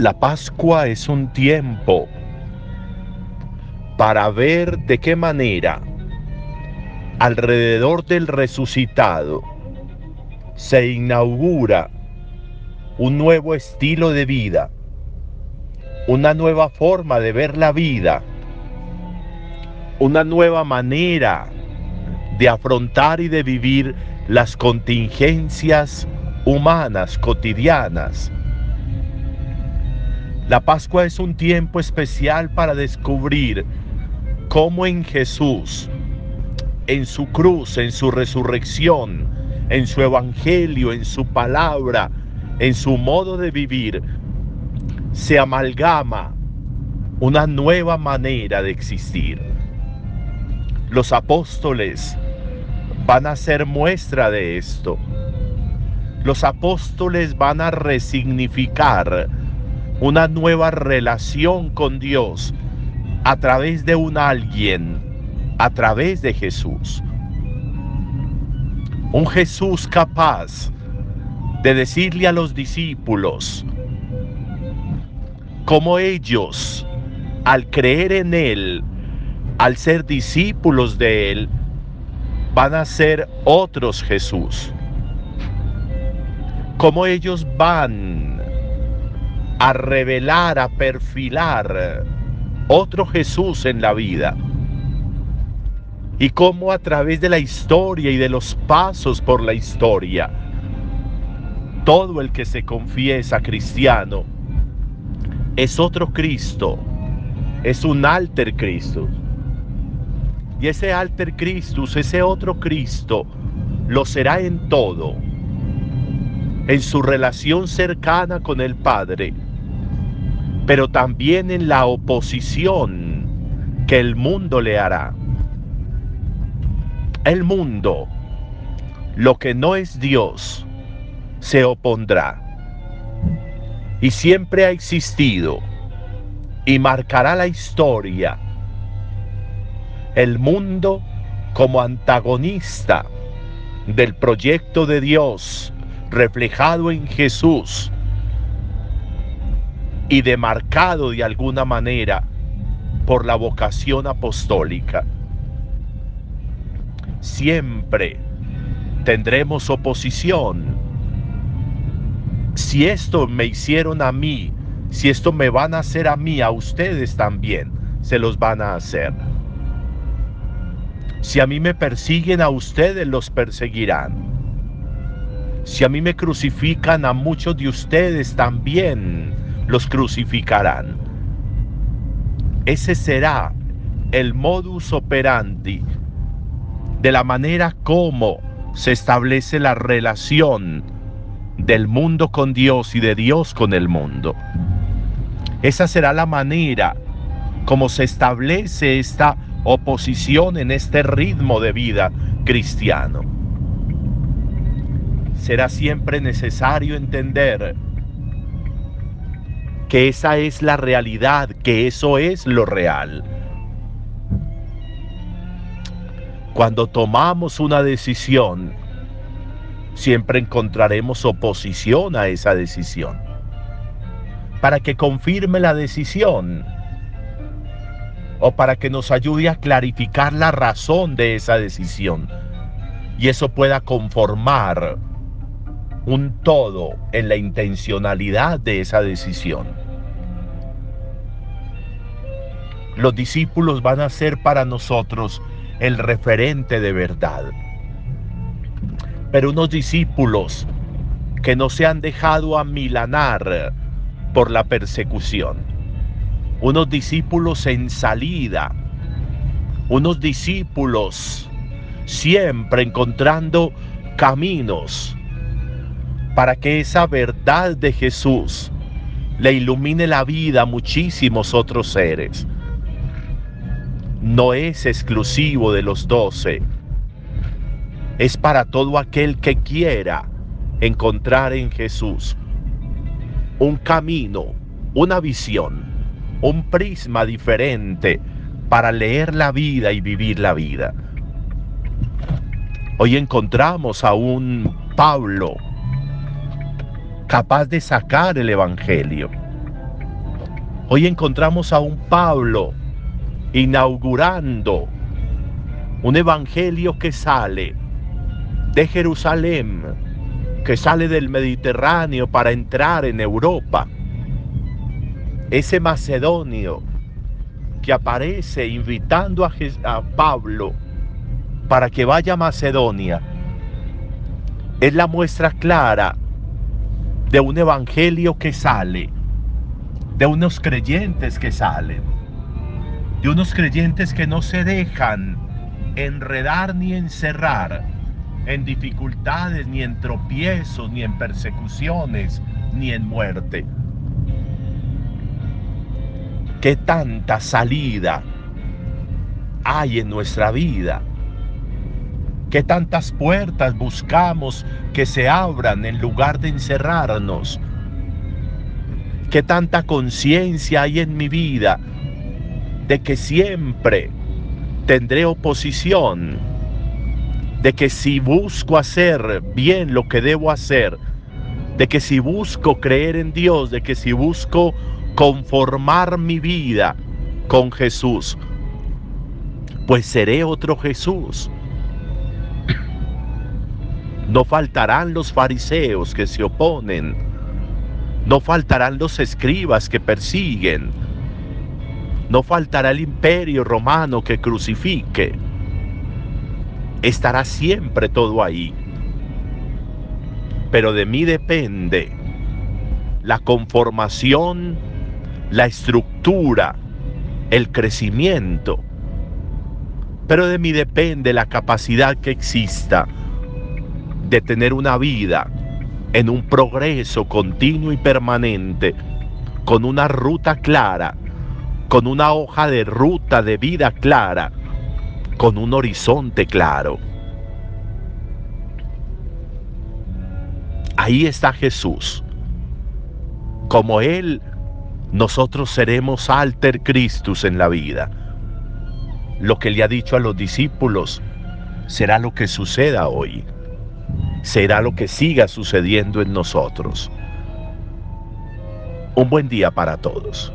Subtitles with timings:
[0.00, 2.08] La Pascua es un tiempo
[3.98, 5.82] para ver de qué manera
[7.18, 9.42] alrededor del resucitado
[10.54, 11.90] se inaugura
[12.96, 14.70] un nuevo estilo de vida,
[16.06, 18.22] una nueva forma de ver la vida,
[19.98, 21.44] una nueva manera
[22.38, 23.94] de afrontar y de vivir
[24.28, 26.08] las contingencias
[26.46, 28.32] humanas cotidianas.
[30.50, 33.64] La Pascua es un tiempo especial para descubrir
[34.48, 35.88] cómo en Jesús,
[36.88, 39.28] en su cruz, en su resurrección,
[39.68, 42.10] en su evangelio, en su palabra,
[42.58, 44.02] en su modo de vivir,
[45.12, 46.34] se amalgama
[47.20, 49.40] una nueva manera de existir.
[50.88, 52.18] Los apóstoles
[53.06, 54.98] van a ser muestra de esto.
[56.24, 59.28] Los apóstoles van a resignificar
[60.00, 62.54] una nueva relación con Dios
[63.24, 64.98] a través de un alguien,
[65.58, 67.02] a través de Jesús.
[69.12, 70.70] Un Jesús capaz
[71.62, 73.66] de decirle a los discípulos
[75.66, 76.86] cómo ellos,
[77.44, 78.82] al creer en Él,
[79.58, 81.48] al ser discípulos de Él,
[82.54, 84.72] van a ser otros Jesús.
[86.78, 88.19] Cómo ellos van
[89.60, 92.06] a revelar, a perfilar
[92.68, 94.34] otro Jesús en la vida.
[96.18, 100.30] Y cómo a través de la historia y de los pasos por la historia,
[101.84, 104.24] todo el que se confiesa cristiano
[105.56, 106.78] es otro Cristo,
[107.62, 109.08] es un alter Cristo.
[110.58, 113.26] Y ese alter Christus, ese otro Cristo,
[113.88, 115.16] lo será en todo,
[116.66, 119.34] en su relación cercana con el Padre,
[120.66, 125.14] pero también en la oposición que el mundo le hará.
[127.24, 128.08] El mundo,
[129.16, 130.66] lo que no es Dios,
[131.40, 132.40] se opondrá.
[134.00, 135.58] Y siempre ha existido
[136.64, 138.38] y marcará la historia.
[140.14, 141.02] El mundo
[141.52, 143.04] como antagonista
[143.86, 145.72] del proyecto de Dios
[146.10, 147.90] reflejado en Jesús
[150.10, 152.24] y demarcado de alguna manera
[153.06, 155.04] por la vocación apostólica.
[157.20, 158.18] Siempre
[159.04, 160.76] tendremos oposición.
[162.56, 164.52] Si esto me hicieron a mí,
[164.90, 167.70] si esto me van a hacer a mí, a ustedes también
[168.02, 169.14] se los van a hacer.
[171.20, 174.28] Si a mí me persiguen, a ustedes los perseguirán.
[175.62, 180.96] Si a mí me crucifican, a muchos de ustedes también los crucificarán.
[182.66, 183.52] Ese será
[184.10, 185.82] el modus operandi
[187.00, 188.38] de la manera como
[188.74, 190.82] se establece la relación
[191.56, 194.34] del mundo con Dios y de Dios con el mundo.
[195.62, 196.96] Esa será la manera
[197.64, 202.10] como se establece esta oposición en este ritmo de vida
[202.44, 203.20] cristiano.
[205.34, 207.76] Será siempre necesario entender
[209.90, 213.24] que esa es la realidad, que eso es lo real.
[216.54, 218.72] Cuando tomamos una decisión,
[219.94, 223.20] siempre encontraremos oposición a esa decisión.
[224.60, 226.64] Para que confirme la decisión
[228.38, 232.28] o para que nos ayude a clarificar la razón de esa decisión
[233.18, 234.98] y eso pueda conformar
[236.06, 239.79] un todo en la intencionalidad de esa decisión.
[243.00, 245.40] Los discípulos van a ser para nosotros
[245.78, 247.44] el referente de verdad.
[249.32, 250.66] Pero unos discípulos
[251.42, 253.72] que no se han dejado amilanar
[254.34, 255.56] por la persecución.
[256.60, 258.70] Unos discípulos en salida.
[259.88, 261.48] Unos discípulos
[262.04, 263.72] siempre encontrando
[264.18, 265.16] caminos
[266.34, 268.70] para que esa verdad de Jesús
[269.38, 272.46] le ilumine la vida a muchísimos otros seres.
[274.20, 276.60] No es exclusivo de los doce,
[278.18, 280.28] es para todo aquel que quiera
[280.82, 282.36] encontrar en Jesús
[283.58, 284.54] un camino,
[284.92, 285.84] una visión,
[286.42, 288.20] un prisma diferente
[288.68, 290.92] para leer la vida y vivir la vida.
[292.98, 295.56] Hoy encontramos a un Pablo
[297.26, 299.30] capaz de sacar el Evangelio.
[300.88, 302.74] Hoy encontramos a un Pablo
[303.52, 304.88] inaugurando
[306.02, 307.74] un evangelio que sale
[308.74, 309.82] de Jerusalén,
[310.64, 313.86] que sale del Mediterráneo para entrar en Europa.
[315.50, 316.82] Ese macedonio
[317.82, 320.72] que aparece invitando a, Pablo
[321.68, 323.20] para que vaya a Macedonia
[324.80, 326.16] es la muestra clara
[327.30, 329.10] de un evangelio que sale
[330.16, 332.02] de unos creyentes que salen,
[333.22, 335.36] de unos creyentes que no se dejan
[335.96, 337.84] enredar ni encerrar
[338.46, 342.40] en dificultades, ni en tropiezos, ni en persecuciones,
[342.72, 343.66] ni en muerte.
[346.62, 348.22] ¿Qué tanta salida
[349.64, 351.02] hay en nuestra vida?
[352.50, 357.60] ¿Qué tantas puertas buscamos que se abran en lugar de encerrarnos?
[359.30, 361.78] ¿Qué tanta conciencia hay en mi vida
[362.90, 364.10] de que siempre
[364.84, 366.36] tendré oposición?
[367.62, 370.98] De que si busco hacer bien lo que debo hacer,
[371.76, 374.74] de que si busco creer en Dios, de que si busco
[375.14, 376.96] conformar mi vida
[377.46, 378.36] con Jesús,
[379.86, 381.48] pues seré otro Jesús.
[384.28, 387.30] No faltarán los fariseos que se oponen
[388.26, 390.90] no faltarán los escribas que persiguen.
[392.30, 395.34] No faltará el imperio romano que crucifique.
[397.02, 398.72] Estará siempre todo ahí.
[400.70, 402.12] Pero de mí depende
[403.22, 404.78] la conformación,
[405.50, 406.76] la estructura,
[407.50, 408.78] el crecimiento.
[410.28, 413.08] Pero de mí depende la capacidad que exista
[414.28, 415.50] de tener una vida
[416.12, 418.94] en un progreso continuo y permanente,
[419.64, 421.16] con una ruta clara,
[421.90, 424.50] con una hoja de ruta de vida clara,
[425.36, 426.98] con un horizonte claro.
[430.96, 432.24] Ahí está Jesús.
[433.68, 434.40] Como Él,
[435.12, 438.10] nosotros seremos alter Christus en la vida.
[439.38, 441.20] Lo que le ha dicho a los discípulos
[441.88, 443.44] será lo que suceda hoy
[444.42, 447.10] será lo que siga sucediendo en nosotros.
[449.14, 450.52] Un buen día para todos.